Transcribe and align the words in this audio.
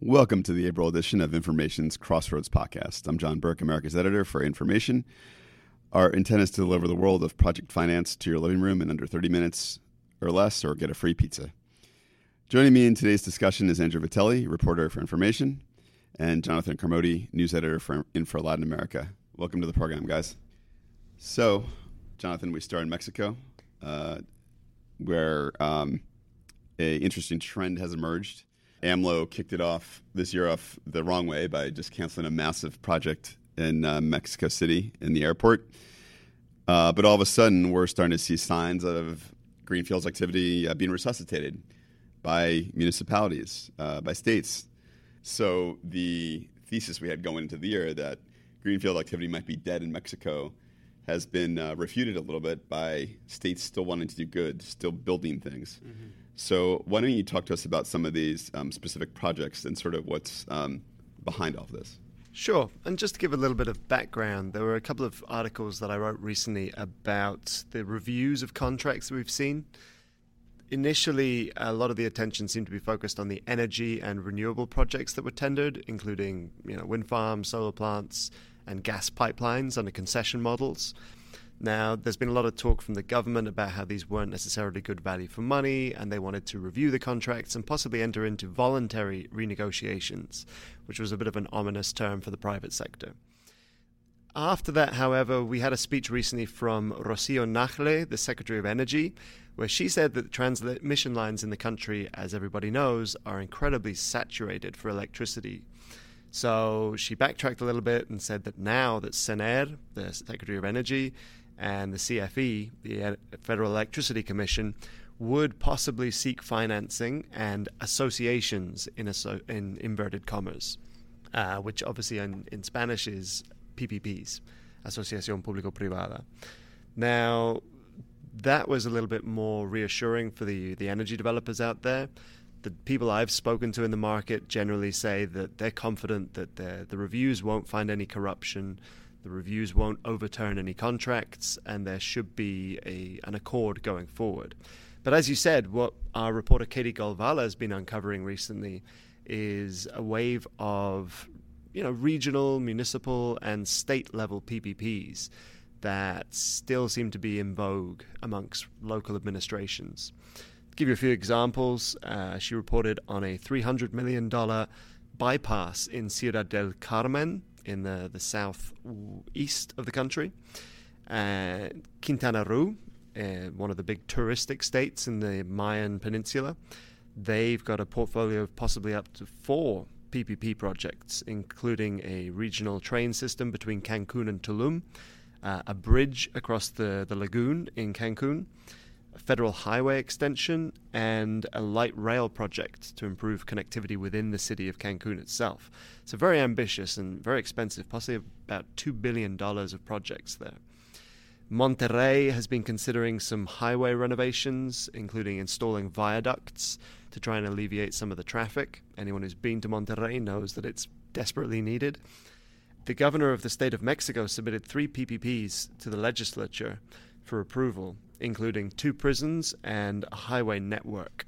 Welcome 0.00 0.42
to 0.44 0.52
the 0.52 0.66
April 0.66 0.88
edition 0.88 1.20
of 1.20 1.32
Inframation's 1.32 1.96
Crossroads 1.96 2.48
podcast. 2.48 3.06
I'm 3.06 3.18
John 3.18 3.38
Burke, 3.38 3.60
America's 3.60 3.94
editor 3.94 4.24
for 4.24 4.42
Inframation. 4.42 5.04
Our 5.92 6.10
intent 6.10 6.42
is 6.42 6.50
to 6.52 6.62
deliver 6.62 6.88
the 6.88 6.96
world 6.96 7.22
of 7.22 7.36
project 7.36 7.70
finance 7.70 8.16
to 8.16 8.30
your 8.30 8.40
living 8.40 8.60
room 8.60 8.82
in 8.82 8.90
under 8.90 9.06
30 9.06 9.28
minutes 9.28 9.78
or 10.20 10.32
less, 10.32 10.64
or 10.64 10.74
get 10.74 10.90
a 10.90 10.94
free 10.94 11.14
pizza. 11.14 11.52
Joining 12.48 12.72
me 12.72 12.86
in 12.86 12.96
today's 12.96 13.22
discussion 13.22 13.70
is 13.70 13.78
Andrew 13.78 14.00
Vitelli, 14.00 14.50
reporter 14.50 14.90
for 14.90 15.00
Information, 15.00 15.62
and 16.18 16.42
Jonathan 16.42 16.76
Carmody, 16.76 17.28
news 17.32 17.54
editor 17.54 17.78
for 17.78 18.06
Info 18.12 18.40
Latin 18.40 18.64
America. 18.64 19.10
Welcome 19.36 19.60
to 19.60 19.68
the 19.68 19.72
program, 19.72 20.04
guys. 20.04 20.36
So, 21.16 21.64
Jonathan, 22.18 22.50
we 22.50 22.60
start 22.60 22.82
in 22.82 22.88
Mexico, 22.88 23.36
uh, 23.84 24.18
where 24.98 25.52
um, 25.60 26.00
a 26.80 26.96
interesting 26.96 27.38
trend 27.38 27.78
has 27.78 27.92
emerged 27.92 28.42
AMLO 28.82 29.30
kicked 29.30 29.52
it 29.52 29.60
off 29.60 30.02
this 30.14 30.34
year 30.34 30.48
off 30.48 30.78
the 30.86 31.02
wrong 31.02 31.26
way 31.26 31.46
by 31.46 31.70
just 31.70 31.92
canceling 31.92 32.26
a 32.26 32.30
massive 32.30 32.80
project 32.82 33.36
in 33.56 33.84
uh, 33.84 34.00
Mexico 34.00 34.48
City 34.48 34.92
in 35.00 35.12
the 35.12 35.24
airport. 35.24 35.68
Uh, 36.68 36.92
but 36.92 37.04
all 37.04 37.14
of 37.14 37.20
a 37.20 37.26
sudden, 37.26 37.70
we're 37.70 37.86
starting 37.86 38.10
to 38.10 38.22
see 38.22 38.36
signs 38.36 38.84
of 38.84 39.32
greenfields 39.64 40.06
activity 40.06 40.68
uh, 40.68 40.74
being 40.74 40.90
resuscitated 40.90 41.62
by 42.22 42.66
municipalities, 42.74 43.70
uh, 43.78 44.00
by 44.00 44.12
states. 44.12 44.66
So 45.22 45.78
the 45.84 46.48
thesis 46.66 47.00
we 47.00 47.08
had 47.08 47.22
going 47.22 47.44
into 47.44 47.56
the 47.56 47.68
year 47.68 47.94
that 47.94 48.18
greenfield 48.62 48.98
activity 48.98 49.28
might 49.28 49.46
be 49.46 49.56
dead 49.56 49.82
in 49.82 49.92
Mexico 49.92 50.52
has 51.06 51.24
been 51.24 51.58
uh, 51.58 51.74
refuted 51.76 52.16
a 52.16 52.20
little 52.20 52.40
bit 52.40 52.68
by 52.68 53.08
states 53.28 53.62
still 53.62 53.84
wanting 53.84 54.08
to 54.08 54.16
do 54.16 54.24
good, 54.24 54.60
still 54.60 54.90
building 54.90 55.40
things. 55.40 55.80
Mm-hmm. 55.86 56.08
So, 56.36 56.82
why 56.84 57.00
don't 57.00 57.10
you 57.10 57.22
talk 57.22 57.46
to 57.46 57.54
us 57.54 57.64
about 57.64 57.86
some 57.86 58.04
of 58.04 58.12
these 58.12 58.50
um, 58.54 58.70
specific 58.70 59.14
projects 59.14 59.64
and 59.64 59.76
sort 59.76 59.94
of 59.94 60.06
what's 60.06 60.44
um, 60.48 60.82
behind 61.24 61.56
all 61.56 61.64
of 61.64 61.72
this? 61.72 61.98
Sure. 62.36 62.68
And 62.84 62.98
just 62.98 63.14
to 63.14 63.20
give 63.20 63.32
a 63.32 63.36
little 63.38 63.56
bit 63.56 63.66
of 63.66 63.88
background, 63.88 64.52
there 64.52 64.62
were 64.62 64.76
a 64.76 64.80
couple 64.80 65.06
of 65.06 65.24
articles 65.26 65.80
that 65.80 65.90
I 65.90 65.96
wrote 65.96 66.20
recently 66.20 66.70
about 66.76 67.64
the 67.70 67.82
reviews 67.82 68.42
of 68.42 68.52
contracts 68.52 69.08
that 69.08 69.14
we've 69.14 69.30
seen. 69.30 69.64
Initially, 70.70 71.50
a 71.56 71.72
lot 71.72 71.90
of 71.90 71.96
the 71.96 72.04
attention 72.04 72.46
seemed 72.48 72.66
to 72.66 72.72
be 72.72 72.78
focused 72.78 73.18
on 73.18 73.28
the 73.28 73.42
energy 73.46 74.00
and 74.00 74.22
renewable 74.22 74.66
projects 74.66 75.14
that 75.14 75.24
were 75.24 75.30
tendered, 75.30 75.82
including 75.86 76.50
you 76.66 76.76
know, 76.76 76.84
wind 76.84 77.08
farms, 77.08 77.48
solar 77.48 77.72
plants, 77.72 78.30
and 78.66 78.84
gas 78.84 79.08
pipelines 79.08 79.78
under 79.78 79.90
concession 79.90 80.42
models. 80.42 80.92
Now, 81.58 81.96
there's 81.96 82.18
been 82.18 82.28
a 82.28 82.32
lot 82.32 82.44
of 82.44 82.54
talk 82.54 82.82
from 82.82 82.94
the 82.94 83.02
government 83.02 83.48
about 83.48 83.70
how 83.70 83.86
these 83.86 84.10
weren't 84.10 84.30
necessarily 84.30 84.82
good 84.82 85.00
value 85.00 85.26
for 85.26 85.40
money, 85.40 85.94
and 85.94 86.12
they 86.12 86.18
wanted 86.18 86.44
to 86.46 86.58
review 86.58 86.90
the 86.90 86.98
contracts 86.98 87.54
and 87.54 87.66
possibly 87.66 88.02
enter 88.02 88.26
into 88.26 88.46
voluntary 88.46 89.26
renegotiations, 89.34 90.44
which 90.84 91.00
was 91.00 91.12
a 91.12 91.16
bit 91.16 91.26
of 91.26 91.36
an 91.36 91.48
ominous 91.52 91.94
term 91.94 92.20
for 92.20 92.30
the 92.30 92.36
private 92.36 92.74
sector. 92.74 93.14
After 94.34 94.70
that, 94.72 94.92
however, 94.92 95.42
we 95.42 95.60
had 95.60 95.72
a 95.72 95.78
speech 95.78 96.10
recently 96.10 96.44
from 96.44 96.92
Rocío 96.92 97.50
Nahle, 97.50 98.06
the 98.06 98.18
Secretary 98.18 98.58
of 98.58 98.66
Energy, 98.66 99.14
where 99.54 99.66
she 99.66 99.88
said 99.88 100.12
that 100.12 100.22
the 100.24 100.28
transmission 100.28 101.14
lines 101.14 101.42
in 101.42 101.48
the 101.48 101.56
country, 101.56 102.10
as 102.12 102.34
everybody 102.34 102.70
knows, 102.70 103.16
are 103.24 103.40
incredibly 103.40 103.94
saturated 103.94 104.76
for 104.76 104.90
electricity 104.90 105.62
so 106.36 106.94
she 106.98 107.14
backtracked 107.14 107.62
a 107.62 107.64
little 107.64 107.80
bit 107.80 108.10
and 108.10 108.20
said 108.20 108.44
that 108.44 108.58
now 108.58 109.00
that 109.00 109.14
SENER, 109.14 109.78
the 109.94 110.12
Secretary 110.12 110.58
of 110.58 110.66
Energy, 110.66 111.14
and 111.56 111.94
the 111.94 111.96
CFE, 111.96 112.72
the 112.82 113.16
Federal 113.42 113.70
Electricity 113.70 114.22
Commission, 114.22 114.74
would 115.18 115.58
possibly 115.58 116.10
seek 116.10 116.42
financing 116.42 117.24
and 117.32 117.70
associations 117.80 118.86
in, 118.98 119.10
in 119.48 119.78
inverted 119.80 120.26
commas, 120.26 120.76
uh, 121.32 121.56
which 121.56 121.82
obviously 121.82 122.18
in, 122.18 122.46
in 122.52 122.62
Spanish 122.62 123.06
is 123.06 123.42
PPPs, 123.76 124.40
Asociación 124.84 125.42
Público-Privada. 125.42 126.22
Now, 126.96 127.62
that 128.42 128.68
was 128.68 128.84
a 128.84 128.90
little 128.90 129.08
bit 129.08 129.24
more 129.24 129.66
reassuring 129.66 130.32
for 130.32 130.44
the, 130.44 130.74
the 130.74 130.90
energy 130.90 131.16
developers 131.16 131.62
out 131.62 131.80
there. 131.80 132.10
The 132.66 132.72
people 132.72 133.12
I've 133.12 133.30
spoken 133.30 133.70
to 133.70 133.84
in 133.84 133.92
the 133.92 133.96
market 133.96 134.48
generally 134.48 134.90
say 134.90 135.24
that 135.24 135.58
they're 135.58 135.70
confident 135.70 136.34
that 136.34 136.56
the 136.56 136.96
reviews 136.96 137.40
won't 137.40 137.68
find 137.68 137.92
any 137.92 138.06
corruption, 138.06 138.80
the 139.22 139.30
reviews 139.30 139.72
won't 139.72 140.00
overturn 140.04 140.58
any 140.58 140.74
contracts, 140.74 141.60
and 141.64 141.86
there 141.86 142.00
should 142.00 142.34
be 142.34 142.80
a, 142.84 143.20
an 143.22 143.36
accord 143.36 143.84
going 143.84 144.08
forward. 144.08 144.56
But 145.04 145.14
as 145.14 145.28
you 145.28 145.36
said, 145.36 145.72
what 145.72 145.94
our 146.12 146.32
reporter 146.32 146.64
Katie 146.64 146.92
Golvala 146.92 147.42
has 147.42 147.54
been 147.54 147.70
uncovering 147.70 148.24
recently 148.24 148.82
is 149.24 149.86
a 149.94 150.02
wave 150.02 150.44
of 150.58 151.28
you 151.72 151.84
know 151.84 151.92
regional, 151.92 152.58
municipal, 152.58 153.38
and 153.42 153.68
state 153.68 154.12
level 154.12 154.40
PPPs 154.40 155.30
that 155.82 156.26
still 156.34 156.88
seem 156.88 157.12
to 157.12 157.18
be 157.20 157.38
in 157.38 157.54
vogue 157.54 158.02
amongst 158.24 158.66
local 158.82 159.14
administrations. 159.14 160.12
Give 160.76 160.88
you 160.88 160.94
a 160.94 160.98
few 160.98 161.10
examples, 161.10 161.96
uh, 162.02 162.38
she 162.38 162.54
reported 162.54 163.00
on 163.08 163.24
a 163.24 163.38
$300 163.38 163.94
million 163.94 164.28
bypass 165.16 165.86
in 165.86 166.10
Ciudad 166.10 166.50
del 166.50 166.74
Carmen 166.80 167.42
in 167.64 167.82
the, 167.82 168.10
the 168.12 168.20
southeast 168.20 169.72
of 169.78 169.86
the 169.86 169.90
country. 169.90 170.32
Uh, 171.08 171.70
Quintana 172.02 172.44
Roo, 172.44 172.76
uh, 173.18 173.48
one 173.56 173.70
of 173.70 173.78
the 173.78 173.82
big 173.82 174.06
touristic 174.06 174.62
states 174.62 175.08
in 175.08 175.18
the 175.18 175.44
Mayan 175.44 175.98
Peninsula, 175.98 176.54
they've 177.16 177.64
got 177.64 177.80
a 177.80 177.86
portfolio 177.86 178.42
of 178.42 178.54
possibly 178.54 178.92
up 178.92 179.10
to 179.14 179.24
four 179.24 179.86
PPP 180.10 180.58
projects, 180.58 181.22
including 181.26 182.02
a 182.04 182.28
regional 182.28 182.80
train 182.80 183.14
system 183.14 183.50
between 183.50 183.80
Cancun 183.80 184.28
and 184.28 184.42
Tulum, 184.42 184.82
uh, 185.42 185.62
a 185.66 185.72
bridge 185.72 186.28
across 186.34 186.68
the, 186.68 187.06
the 187.08 187.16
lagoon 187.16 187.70
in 187.76 187.94
Cancun, 187.94 188.44
a 189.16 189.18
federal 189.18 189.52
highway 189.52 189.98
extension, 189.98 190.72
and 190.92 191.46
a 191.54 191.60
light 191.60 191.96
rail 191.96 192.28
project 192.28 192.94
to 192.96 193.06
improve 193.06 193.46
connectivity 193.46 193.96
within 193.96 194.30
the 194.30 194.38
city 194.38 194.68
of 194.68 194.78
Cancun 194.78 195.18
itself. 195.18 195.70
So, 196.04 196.16
very 196.16 196.38
ambitious 196.38 196.98
and 196.98 197.22
very 197.22 197.40
expensive, 197.40 197.88
possibly 197.88 198.22
about 198.46 198.66
$2 198.76 199.00
billion 199.00 199.40
of 199.40 199.84
projects 199.84 200.34
there. 200.34 200.58
Monterrey 201.50 202.30
has 202.30 202.46
been 202.46 202.62
considering 202.62 203.18
some 203.18 203.46
highway 203.46 203.94
renovations, 203.94 204.90
including 204.92 205.38
installing 205.38 205.88
viaducts 205.88 206.78
to 207.12 207.20
try 207.20 207.38
and 207.38 207.46
alleviate 207.46 207.94
some 207.94 208.10
of 208.10 208.16
the 208.16 208.24
traffic. 208.24 208.82
Anyone 208.98 209.22
who's 209.22 209.34
been 209.34 209.60
to 209.62 209.68
Monterrey 209.68 210.20
knows 210.20 210.52
that 210.54 210.66
it's 210.66 210.88
desperately 211.12 211.62
needed. 211.62 211.98
The 212.84 212.94
governor 212.94 213.32
of 213.32 213.42
the 213.42 213.48
state 213.48 213.72
of 213.72 213.80
Mexico 213.80 214.26
submitted 214.26 214.64
three 214.64 214.86
PPPs 214.86 215.68
to 215.78 215.88
the 215.88 215.96
legislature 215.96 216.80
for 217.24 217.40
approval, 217.40 217.96
including 218.20 218.70
two 218.70 218.92
prisons 218.92 219.54
and 219.64 220.04
a 220.10 220.16
highway 220.16 220.58
network. 220.58 221.26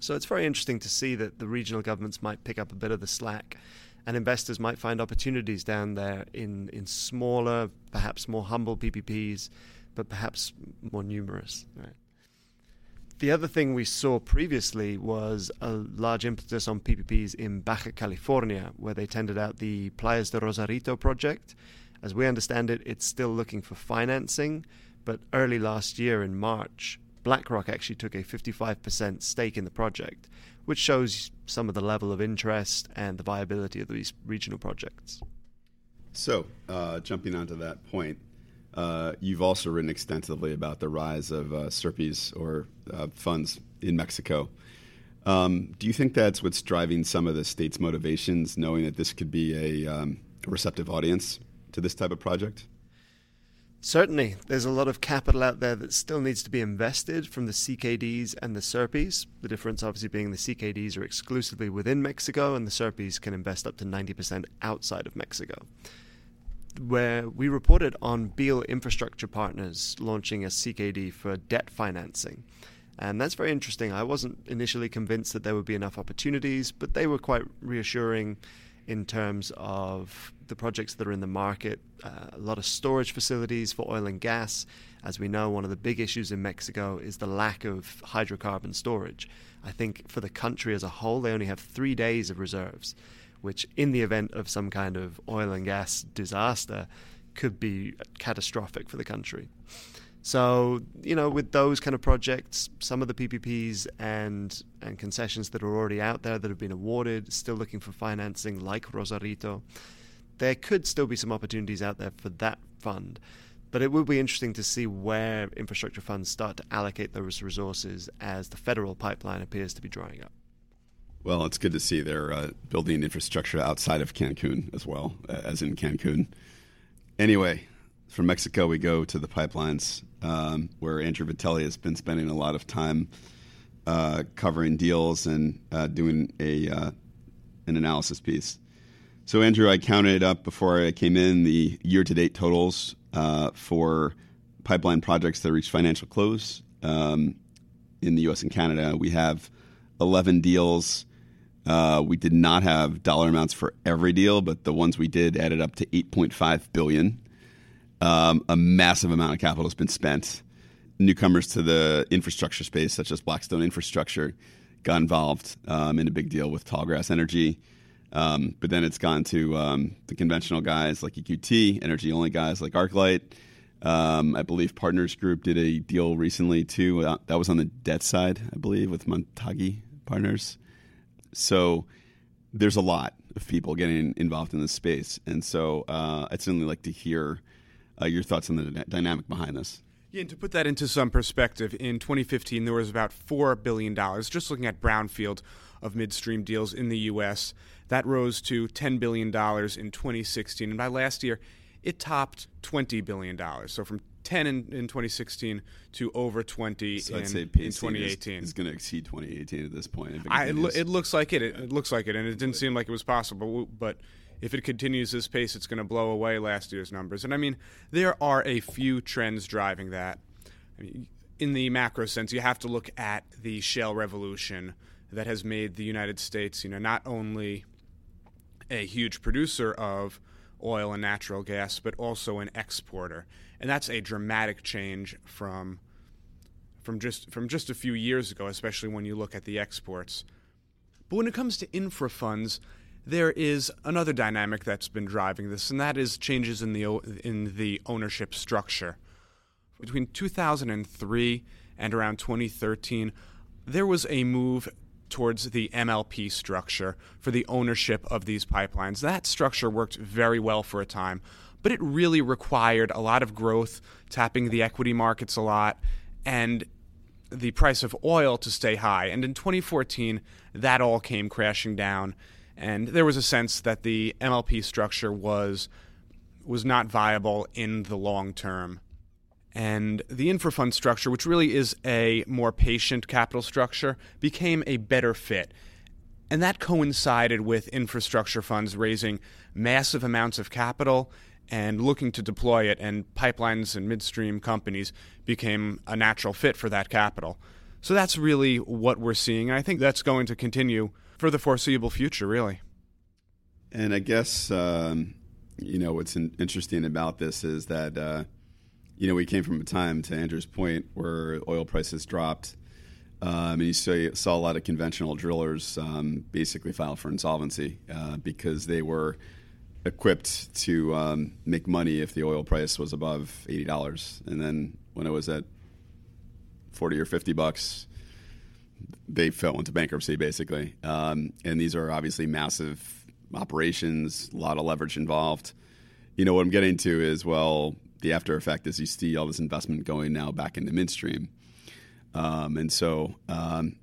So 0.00 0.14
it's 0.14 0.26
very 0.26 0.46
interesting 0.46 0.78
to 0.80 0.88
see 0.88 1.14
that 1.16 1.38
the 1.38 1.46
regional 1.46 1.82
governments 1.82 2.22
might 2.22 2.42
pick 2.44 2.58
up 2.58 2.72
a 2.72 2.74
bit 2.74 2.90
of 2.90 3.00
the 3.00 3.06
slack 3.06 3.58
and 4.06 4.16
investors 4.16 4.58
might 4.58 4.78
find 4.78 5.00
opportunities 5.00 5.62
down 5.62 5.94
there 5.94 6.24
in, 6.32 6.70
in 6.72 6.86
smaller, 6.86 7.70
perhaps 7.92 8.28
more 8.28 8.42
humble 8.44 8.76
PPPs, 8.76 9.50
but 9.94 10.08
perhaps 10.08 10.52
more 10.90 11.02
numerous. 11.02 11.66
Right? 11.76 11.92
The 13.18 13.30
other 13.30 13.48
thing 13.48 13.74
we 13.74 13.84
saw 13.84 14.18
previously 14.18 14.96
was 14.96 15.50
a 15.60 15.72
large 15.72 16.24
impetus 16.24 16.66
on 16.66 16.80
PPPs 16.80 17.34
in 17.34 17.60
Baja 17.60 17.90
California, 17.94 18.72
where 18.76 18.94
they 18.94 19.04
tendered 19.04 19.36
out 19.36 19.58
the 19.58 19.90
Playas 19.90 20.30
de 20.30 20.40
Rosarito 20.40 20.96
project. 20.96 21.54
As 22.02 22.14
we 22.14 22.26
understand 22.26 22.70
it, 22.70 22.80
it's 22.86 23.04
still 23.04 23.28
looking 23.28 23.60
for 23.60 23.74
financing, 23.74 24.64
but 25.10 25.18
early 25.32 25.58
last 25.58 25.98
year 25.98 26.22
in 26.22 26.38
March, 26.38 27.00
BlackRock 27.24 27.68
actually 27.68 27.96
took 27.96 28.14
a 28.14 28.22
55% 28.22 29.24
stake 29.24 29.56
in 29.56 29.64
the 29.64 29.70
project, 29.72 30.28
which 30.66 30.78
shows 30.78 31.32
some 31.46 31.68
of 31.68 31.74
the 31.74 31.80
level 31.80 32.12
of 32.12 32.20
interest 32.20 32.88
and 32.94 33.18
the 33.18 33.24
viability 33.24 33.80
of 33.80 33.88
these 33.88 34.12
regional 34.24 34.56
projects. 34.56 35.20
So, 36.12 36.46
uh, 36.68 37.00
jumping 37.00 37.34
onto 37.34 37.56
that 37.56 37.84
point, 37.90 38.18
uh, 38.74 39.14
you've 39.18 39.42
also 39.42 39.70
written 39.70 39.90
extensively 39.90 40.52
about 40.52 40.78
the 40.78 40.88
rise 40.88 41.32
of 41.32 41.52
uh, 41.52 41.70
or 42.36 42.68
uh, 42.94 43.08
funds 43.12 43.58
in 43.82 43.96
Mexico. 43.96 44.48
Um, 45.26 45.74
do 45.80 45.88
you 45.88 45.92
think 45.92 46.14
that's 46.14 46.40
what's 46.40 46.62
driving 46.62 47.02
some 47.02 47.26
of 47.26 47.34
the 47.34 47.44
state's 47.44 47.80
motivations, 47.80 48.56
knowing 48.56 48.84
that 48.84 48.96
this 48.96 49.12
could 49.12 49.32
be 49.32 49.86
a, 49.86 49.92
um, 49.92 50.20
receptive 50.46 50.88
audience 50.88 51.40
to 51.72 51.80
this 51.80 51.96
type 51.96 52.12
of 52.12 52.20
project? 52.20 52.68
Certainly, 53.82 54.36
there's 54.46 54.66
a 54.66 54.70
lot 54.70 54.88
of 54.88 55.00
capital 55.00 55.42
out 55.42 55.60
there 55.60 55.74
that 55.74 55.94
still 55.94 56.20
needs 56.20 56.42
to 56.42 56.50
be 56.50 56.60
invested 56.60 57.26
from 57.26 57.46
the 57.46 57.52
CKDs 57.52 58.34
and 58.42 58.54
the 58.54 58.60
CERPIs. 58.60 59.26
The 59.40 59.48
difference, 59.48 59.82
obviously, 59.82 60.10
being 60.10 60.30
the 60.30 60.36
CKDs 60.36 60.98
are 60.98 61.02
exclusively 61.02 61.70
within 61.70 62.02
Mexico, 62.02 62.54
and 62.54 62.66
the 62.66 62.70
CERPIs 62.70 63.18
can 63.18 63.32
invest 63.32 63.66
up 63.66 63.78
to 63.78 63.86
90% 63.86 64.44
outside 64.60 65.06
of 65.06 65.16
Mexico. 65.16 65.54
Where 66.78 67.30
we 67.30 67.48
reported 67.48 67.96
on 68.02 68.28
Beal 68.28 68.60
Infrastructure 68.62 69.26
Partners 69.26 69.96
launching 69.98 70.44
a 70.44 70.48
CKD 70.48 71.10
for 71.10 71.38
debt 71.38 71.70
financing. 71.70 72.44
And 72.98 73.18
that's 73.18 73.34
very 73.34 73.50
interesting. 73.50 73.92
I 73.92 74.02
wasn't 74.02 74.46
initially 74.46 74.90
convinced 74.90 75.32
that 75.32 75.42
there 75.42 75.54
would 75.54 75.64
be 75.64 75.74
enough 75.74 75.96
opportunities, 75.96 76.70
but 76.70 76.92
they 76.92 77.06
were 77.06 77.18
quite 77.18 77.44
reassuring 77.62 78.36
in 78.86 79.06
terms 79.06 79.52
of 79.56 80.32
the 80.50 80.56
projects 80.56 80.94
that 80.94 81.06
are 81.06 81.12
in 81.12 81.20
the 81.20 81.26
market. 81.26 81.80
Uh, 82.04 82.26
a 82.32 82.38
lot 82.38 82.58
of 82.58 82.66
storage 82.66 83.12
facilities 83.12 83.72
for 83.72 83.90
oil 83.90 84.06
and 84.06 84.20
gas. 84.20 84.66
As 85.02 85.18
we 85.18 85.28
know, 85.28 85.48
one 85.48 85.64
of 85.64 85.70
the 85.70 85.76
big 85.76 85.98
issues 85.98 86.30
in 86.30 86.42
Mexico 86.42 86.98
is 86.98 87.16
the 87.16 87.26
lack 87.26 87.64
of 87.64 88.02
hydrocarbon 88.04 88.74
storage. 88.74 89.28
I 89.64 89.70
think 89.70 90.10
for 90.10 90.20
the 90.20 90.28
country 90.28 90.74
as 90.74 90.82
a 90.82 90.88
whole, 90.88 91.22
they 91.22 91.32
only 91.32 91.46
have 91.46 91.58
three 91.58 91.94
days 91.94 92.28
of 92.28 92.38
reserves, 92.38 92.94
which, 93.40 93.66
in 93.76 93.92
the 93.92 94.02
event 94.02 94.32
of 94.32 94.48
some 94.48 94.68
kind 94.68 94.98
of 94.98 95.18
oil 95.28 95.52
and 95.52 95.64
gas 95.64 96.02
disaster, 96.02 96.86
could 97.34 97.58
be 97.58 97.94
catastrophic 98.18 98.90
for 98.90 98.98
the 98.98 99.04
country. 99.04 99.48
So, 100.22 100.82
you 101.02 101.16
know, 101.16 101.30
with 101.30 101.52
those 101.52 101.80
kind 101.80 101.94
of 101.94 102.02
projects, 102.02 102.68
some 102.80 103.00
of 103.00 103.08
the 103.08 103.14
PPPs 103.14 103.86
and, 103.98 104.62
and 104.82 104.98
concessions 104.98 105.48
that 105.50 105.62
are 105.62 105.74
already 105.74 106.00
out 106.00 106.22
there 106.22 106.38
that 106.38 106.48
have 106.48 106.58
been 106.58 106.72
awarded, 106.72 107.32
still 107.32 107.54
looking 107.54 107.80
for 107.80 107.92
financing, 107.92 108.60
like 108.60 108.92
Rosarito, 108.92 109.62
there 110.40 110.54
could 110.54 110.86
still 110.86 111.06
be 111.06 111.16
some 111.16 111.30
opportunities 111.30 111.82
out 111.82 111.98
there 111.98 112.12
for 112.16 112.30
that 112.30 112.58
fund. 112.80 113.20
But 113.70 113.82
it 113.82 113.92
will 113.92 114.04
be 114.04 114.18
interesting 114.18 114.52
to 114.54 114.64
see 114.64 114.86
where 114.86 115.48
infrastructure 115.56 116.00
funds 116.00 116.28
start 116.28 116.56
to 116.56 116.64
allocate 116.72 117.12
those 117.12 117.40
resources 117.40 118.10
as 118.20 118.48
the 118.48 118.56
federal 118.56 118.96
pipeline 118.96 119.42
appears 119.42 119.74
to 119.74 119.82
be 119.82 119.88
drying 119.88 120.24
up. 120.24 120.32
Well, 121.22 121.44
it's 121.44 121.58
good 121.58 121.72
to 121.72 121.80
see 121.80 122.00
they're 122.00 122.32
uh, 122.32 122.50
building 122.70 123.02
infrastructure 123.02 123.60
outside 123.60 124.00
of 124.00 124.14
Cancun 124.14 124.74
as 124.74 124.86
well, 124.86 125.14
as 125.28 125.62
in 125.62 125.76
Cancun. 125.76 126.26
Anyway, 127.18 127.62
from 128.08 128.26
Mexico, 128.26 128.66
we 128.66 128.78
go 128.78 129.04
to 129.04 129.18
the 129.18 129.28
pipelines, 129.28 130.02
um, 130.22 130.70
where 130.80 131.00
Andrew 131.00 131.26
Vitelli 131.26 131.62
has 131.62 131.76
been 131.76 131.94
spending 131.94 132.30
a 132.30 132.34
lot 132.34 132.54
of 132.54 132.66
time 132.66 133.08
uh, 133.86 134.22
covering 134.34 134.78
deals 134.78 135.26
and 135.26 135.60
uh, 135.70 135.86
doing 135.86 136.32
a 136.40 136.68
uh, 136.70 136.90
an 137.66 137.76
analysis 137.76 138.18
piece. 138.18 138.58
So, 139.30 139.42
Andrew, 139.42 139.70
I 139.70 139.78
counted 139.78 140.24
up 140.24 140.42
before 140.42 140.84
I 140.84 140.90
came 140.90 141.16
in 141.16 141.44
the 141.44 141.78
year-to-date 141.84 142.34
totals 142.34 142.96
uh, 143.12 143.52
for 143.54 144.12
pipeline 144.64 145.00
projects 145.00 145.38
that 145.42 145.52
reached 145.52 145.70
financial 145.70 146.08
close 146.08 146.64
um, 146.82 147.36
in 148.02 148.16
the 148.16 148.22
U.S. 148.22 148.42
and 148.42 148.50
Canada. 148.50 148.96
We 148.96 149.10
have 149.10 149.48
11 150.00 150.40
deals. 150.40 151.06
Uh, 151.64 152.02
we 152.04 152.16
did 152.16 152.32
not 152.32 152.64
have 152.64 153.04
dollar 153.04 153.28
amounts 153.28 153.54
for 153.54 153.72
every 153.86 154.12
deal, 154.12 154.40
but 154.40 154.64
the 154.64 154.72
ones 154.72 154.98
we 154.98 155.06
did 155.06 155.36
added 155.36 155.60
up 155.60 155.76
to 155.76 155.86
8.5 155.86 156.62
billion. 156.72 157.20
Um, 158.00 158.44
a 158.48 158.56
massive 158.56 159.12
amount 159.12 159.34
of 159.34 159.38
capital 159.38 159.62
has 159.62 159.74
been 159.74 159.86
spent. 159.86 160.42
Newcomers 160.98 161.46
to 161.52 161.62
the 161.62 162.04
infrastructure 162.10 162.64
space, 162.64 162.92
such 162.92 163.12
as 163.12 163.20
Blackstone 163.20 163.62
Infrastructure, 163.62 164.34
got 164.82 165.00
involved 165.00 165.56
um, 165.68 166.00
in 166.00 166.08
a 166.08 166.10
big 166.10 166.30
deal 166.30 166.50
with 166.50 166.64
Tallgrass 166.64 167.12
Energy. 167.12 167.60
Um, 168.12 168.54
but 168.60 168.70
then 168.70 168.84
it's 168.84 168.98
gone 168.98 169.24
to 169.24 169.56
um, 169.56 169.96
the 170.06 170.14
conventional 170.14 170.60
guys 170.60 171.02
like 171.02 171.14
EQT, 171.14 171.82
energy 171.82 172.12
only 172.12 172.30
guys 172.30 172.60
like 172.60 172.72
ArcLight. 172.72 173.20
Um, 173.82 174.36
I 174.36 174.42
believe 174.42 174.74
Partners 174.74 175.14
Group 175.14 175.44
did 175.44 175.56
a 175.56 175.78
deal 175.78 176.16
recently 176.16 176.64
too. 176.64 177.06
Uh, 177.06 177.18
that 177.26 177.38
was 177.38 177.48
on 177.48 177.56
the 177.56 177.64
debt 177.64 178.02
side, 178.02 178.40
I 178.52 178.58
believe, 178.58 178.90
with 178.90 179.06
Montague 179.06 179.74
Partners. 180.06 180.58
So 181.32 181.86
there's 182.52 182.76
a 182.76 182.80
lot 182.80 183.14
of 183.36 183.46
people 183.46 183.74
getting 183.74 184.12
involved 184.16 184.52
in 184.52 184.60
this 184.60 184.72
space, 184.72 185.20
and 185.24 185.44
so 185.44 185.84
uh, 185.88 186.26
I'd 186.30 186.42
certainly 186.42 186.66
like 186.66 186.82
to 186.82 186.90
hear 186.90 187.40
uh, 188.02 188.06
your 188.06 188.22
thoughts 188.24 188.50
on 188.50 188.56
the 188.56 188.64
d- 188.64 188.82
dynamic 188.88 189.28
behind 189.28 189.56
this. 189.56 189.82
Yeah, 190.10 190.22
and 190.22 190.30
to 190.30 190.36
put 190.36 190.50
that 190.50 190.66
into 190.66 190.88
some 190.88 191.08
perspective, 191.10 191.74
in 191.78 192.00
2015 192.00 192.64
there 192.64 192.74
was 192.74 192.90
about 192.90 193.12
four 193.12 193.54
billion 193.54 193.94
dollars 193.94 194.28
just 194.28 194.50
looking 194.50 194.66
at 194.66 194.80
brownfield 194.80 195.40
of 195.82 195.96
midstream 195.96 196.42
deals 196.42 196.72
in 196.72 196.88
the 196.88 196.98
U.S. 196.98 197.54
That 197.88 198.06
rose 198.06 198.40
to 198.42 198.68
10 198.68 198.98
billion 198.98 199.30
dollars 199.30 199.76
in 199.76 199.90
2016, 199.90 200.68
and 200.68 200.78
by 200.78 200.86
last 200.86 201.22
year, 201.22 201.40
it 201.82 201.98
topped 201.98 202.46
20 202.62 203.00
billion 203.00 203.36
dollars. 203.36 203.72
So 203.72 203.84
from 203.84 204.00
10 204.24 204.46
in, 204.46 204.56
in 204.70 204.86
2016 204.86 205.62
to 205.92 206.10
over 206.12 206.42
20 206.42 206.98
so 206.98 207.14
in, 207.14 207.20
I'd 207.22 207.28
say 207.28 207.42
in 207.42 207.48
2018. 207.48 208.42
It's 208.42 208.52
going 208.52 208.66
to 208.66 208.72
exceed 208.72 209.04
2018 209.06 209.64
at 209.64 209.72
this 209.72 209.86
point. 209.86 210.14
it 210.14 210.22
I, 210.28 210.46
it, 210.46 210.54
lo- 210.56 210.70
it 210.74 210.86
looks 210.86 211.12
like 211.14 211.32
it. 211.32 211.42
it. 211.42 211.56
It 211.56 211.72
looks 211.72 211.90
like 211.90 212.06
it, 212.06 212.16
and 212.16 212.28
it 212.28 212.38
didn't 212.38 212.56
seem 212.56 212.74
like 212.74 212.88
it 212.88 212.92
was 212.92 213.02
possible. 213.02 213.66
But 213.66 213.96
if 214.40 214.54
it 214.54 214.62
continues 214.62 215.10
this 215.10 215.26
pace, 215.28 215.56
it's 215.56 215.66
going 215.66 215.78
to 215.78 215.84
blow 215.84 216.10
away 216.10 216.38
last 216.38 216.72
year's 216.72 216.92
numbers. 216.92 217.24
And 217.24 217.34
I 217.34 217.36
mean, 217.36 217.56
there 217.90 218.22
are 218.22 218.42
a 218.44 218.60
few 218.60 219.00
trends 219.00 219.46
driving 219.46 219.90
that. 219.90 220.18
I 220.78 220.82
mean, 220.82 221.06
in 221.38 221.54
the 221.54 221.70
macro 221.70 222.06
sense, 222.06 222.32
you 222.32 222.40
have 222.40 222.58
to 222.60 222.68
look 222.68 222.90
at 222.98 223.24
the 223.42 223.60
shale 223.60 223.94
revolution 223.94 224.74
that 225.12 225.26
has 225.26 225.44
made 225.44 225.76
the 225.76 225.84
United 225.84 226.18
States, 226.18 226.64
you 226.64 226.70
know, 226.70 226.78
not 226.78 227.02
only 227.04 227.64
a 228.70 228.86
huge 228.86 229.22
producer 229.22 229.72
of 229.72 230.20
oil 230.62 230.92
and 230.92 231.02
natural 231.02 231.42
gas, 231.42 231.80
but 231.80 231.94
also 231.96 232.38
an 232.38 232.50
exporter, 232.54 233.26
and 233.60 233.68
that's 233.68 233.88
a 233.88 234.00
dramatic 234.00 234.62
change 234.62 235.16
from 235.24 235.80
from 236.80 236.98
just 236.98 237.30
from 237.30 237.48
just 237.48 237.70
a 237.70 237.74
few 237.74 237.92
years 237.92 238.30
ago, 238.30 238.46
especially 238.46 238.88
when 238.88 239.04
you 239.04 239.14
look 239.14 239.34
at 239.34 239.44
the 239.44 239.58
exports. 239.58 240.24
But 241.08 241.16
when 241.16 241.26
it 241.26 241.34
comes 241.34 241.56
to 241.58 241.72
infra 241.72 242.08
funds, 242.08 242.60
there 243.06 243.32
is 243.32 243.72
another 243.84 244.12
dynamic 244.12 244.64
that's 244.64 244.88
been 244.88 245.04
driving 245.04 245.50
this, 245.50 245.70
and 245.70 245.80
that 245.80 245.96
is 245.96 246.16
changes 246.16 246.62
in 246.62 246.72
the 246.72 246.84
in 247.24 247.56
the 247.56 247.80
ownership 247.86 248.34
structure. 248.34 248.96
Between 249.80 250.06
2003 250.06 251.44
and 251.78 251.94
around 251.94 252.18
2013, 252.18 253.12
there 253.66 253.86
was 253.86 254.06
a 254.10 254.24
move 254.24 254.68
towards 255.10 255.50
the 255.50 255.68
MLP 255.72 256.30
structure 256.30 256.96
for 257.18 257.30
the 257.30 257.44
ownership 257.48 258.06
of 258.10 258.24
these 258.24 258.44
pipelines. 258.44 259.00
That 259.00 259.26
structure 259.26 259.68
worked 259.68 259.96
very 259.96 260.38
well 260.38 260.62
for 260.62 260.80
a 260.80 260.86
time, 260.86 261.20
but 261.62 261.72
it 261.72 261.82
really 261.82 262.20
required 262.20 262.90
a 262.94 263.00
lot 263.00 263.22
of 263.22 263.34
growth, 263.34 263.80
tapping 264.08 264.50
the 264.50 264.62
equity 264.62 264.92
markets 264.92 265.36
a 265.36 265.42
lot, 265.42 265.78
and 266.24 266.64
the 267.30 267.50
price 267.52 267.82
of 267.82 267.96
oil 268.04 268.36
to 268.38 268.50
stay 268.50 268.76
high. 268.76 269.06
And 269.06 269.24
in 269.24 269.34
2014, 269.34 270.20
that 270.54 270.80
all 270.80 271.00
came 271.00 271.28
crashing 271.28 271.76
down, 271.76 272.14
and 272.56 272.88
there 272.88 273.04
was 273.04 273.16
a 273.16 273.22
sense 273.22 273.60
that 273.60 273.82
the 273.82 274.14
MLP 274.20 274.64
structure 274.64 275.12
was 275.12 275.68
was 276.44 276.64
not 276.64 276.86
viable 276.86 277.46
in 277.54 277.84
the 277.84 277.96
long 277.96 278.32
term. 278.32 278.80
And 279.54 280.02
the 280.08 280.30
infra 280.30 280.52
fund 280.52 280.74
structure, 280.74 281.10
which 281.10 281.26
really 281.26 281.54
is 281.54 281.74
a 281.84 282.24
more 282.26 282.52
patient 282.52 283.08
capital 283.08 283.42
structure, 283.42 283.96
became 284.20 284.62
a 284.66 284.76
better 284.76 285.12
fit. 285.14 285.52
And 286.30 286.40
that 286.42 286.60
coincided 286.60 287.40
with 287.40 287.66
infrastructure 287.68 288.42
funds 288.42 288.76
raising 288.76 289.18
massive 289.52 290.04
amounts 290.04 290.38
of 290.38 290.50
capital 290.50 291.10
and 291.50 291.80
looking 291.80 292.12
to 292.12 292.22
deploy 292.22 292.68
it, 292.70 292.78
and 292.80 293.12
pipelines 293.16 293.74
and 293.74 293.88
midstream 293.88 294.38
companies 294.38 294.92
became 295.24 295.80
a 295.86 295.96
natural 295.96 296.32
fit 296.32 296.56
for 296.56 296.68
that 296.68 296.88
capital. 296.88 297.38
So 297.80 297.92
that's 297.92 298.16
really 298.16 298.58
what 298.58 298.98
we're 298.98 299.14
seeing, 299.14 299.50
and 299.50 299.58
I 299.58 299.62
think 299.62 299.80
that's 299.80 300.02
going 300.02 300.26
to 300.26 300.36
continue 300.36 300.90
for 301.18 301.28
the 301.28 301.40
foreseeable 301.40 301.90
future, 301.90 302.28
really. 302.28 302.60
And 303.72 303.92
I 303.92 303.98
guess 303.98 304.50
um, 304.50 305.14
you 305.58 305.78
know 305.78 305.92
what's 305.92 306.14
in- 306.14 306.34
interesting 306.38 306.84
about 306.84 307.18
this 307.18 307.42
is 307.42 307.66
that 307.66 307.98
uh, 307.98 308.24
you 309.00 309.08
know 309.08 309.14
we 309.14 309.24
came 309.24 309.42
from 309.42 309.62
a 309.62 309.64
time, 309.64 310.02
to 310.02 310.14
Andrew's 310.14 310.44
point, 310.44 310.84
where 310.92 311.40
oil 311.48 311.64
prices 311.64 312.04
dropped, 312.04 312.54
um, 313.22 313.52
and 313.52 313.62
you 313.62 313.72
saw, 313.72 314.12
saw 314.12 314.36
a 314.36 314.38
lot 314.38 314.56
of 314.56 314.64
conventional 314.64 315.14
drillers 315.14 315.78
um, 315.78 316.22
basically 316.32 316.70
file 316.70 316.96
for 316.96 317.08
insolvency 317.08 317.78
uh, 317.92 318.18
because 318.18 318.66
they 318.66 318.82
were 318.82 319.16
equipped 319.86 320.54
to 320.54 320.94
um, 320.94 321.32
make 321.46 321.66
money 321.66 322.02
if 322.02 322.12
the 322.12 322.22
oil 322.22 322.44
price 322.44 322.78
was 322.78 322.92
above 322.92 323.46
eighty 323.48 323.64
dollars, 323.64 324.22
and 324.26 324.38
then 324.38 324.76
when 324.92 325.06
it 325.06 325.10
was 325.10 325.30
at 325.30 325.44
forty 326.70 327.00
or 327.00 327.06
fifty 327.06 327.32
bucks, 327.32 327.86
they 329.08 329.30
fell 329.30 329.58
into 329.58 329.72
bankruptcy 329.72 330.16
basically. 330.16 330.74
Um, 330.84 331.32
and 331.42 331.58
these 331.58 331.74
are 331.74 331.90
obviously 331.90 332.26
massive 332.26 333.06
operations, 333.32 334.28
a 334.34 334.36
lot 334.36 334.58
of 334.58 334.66
leverage 334.66 334.98
involved. 334.98 335.54
You 336.16 336.26
know 336.26 336.34
what 336.34 336.42
I'm 336.42 336.50
getting 336.50 336.76
to 336.76 337.00
is 337.00 337.24
well, 337.24 337.76
the 338.00 338.12
after 338.12 338.36
effect 338.36 338.66
is 338.66 338.78
you 338.78 338.86
see 338.86 339.16
all 339.16 339.26
this 339.26 339.38
investment 339.38 339.84
going 339.84 340.12
now 340.12 340.30
back 340.32 340.56
into 340.56 340.72
midstream, 340.72 341.28
um, 342.14 342.56
and 342.56 342.72
so 342.72 343.14
um, 343.28 343.76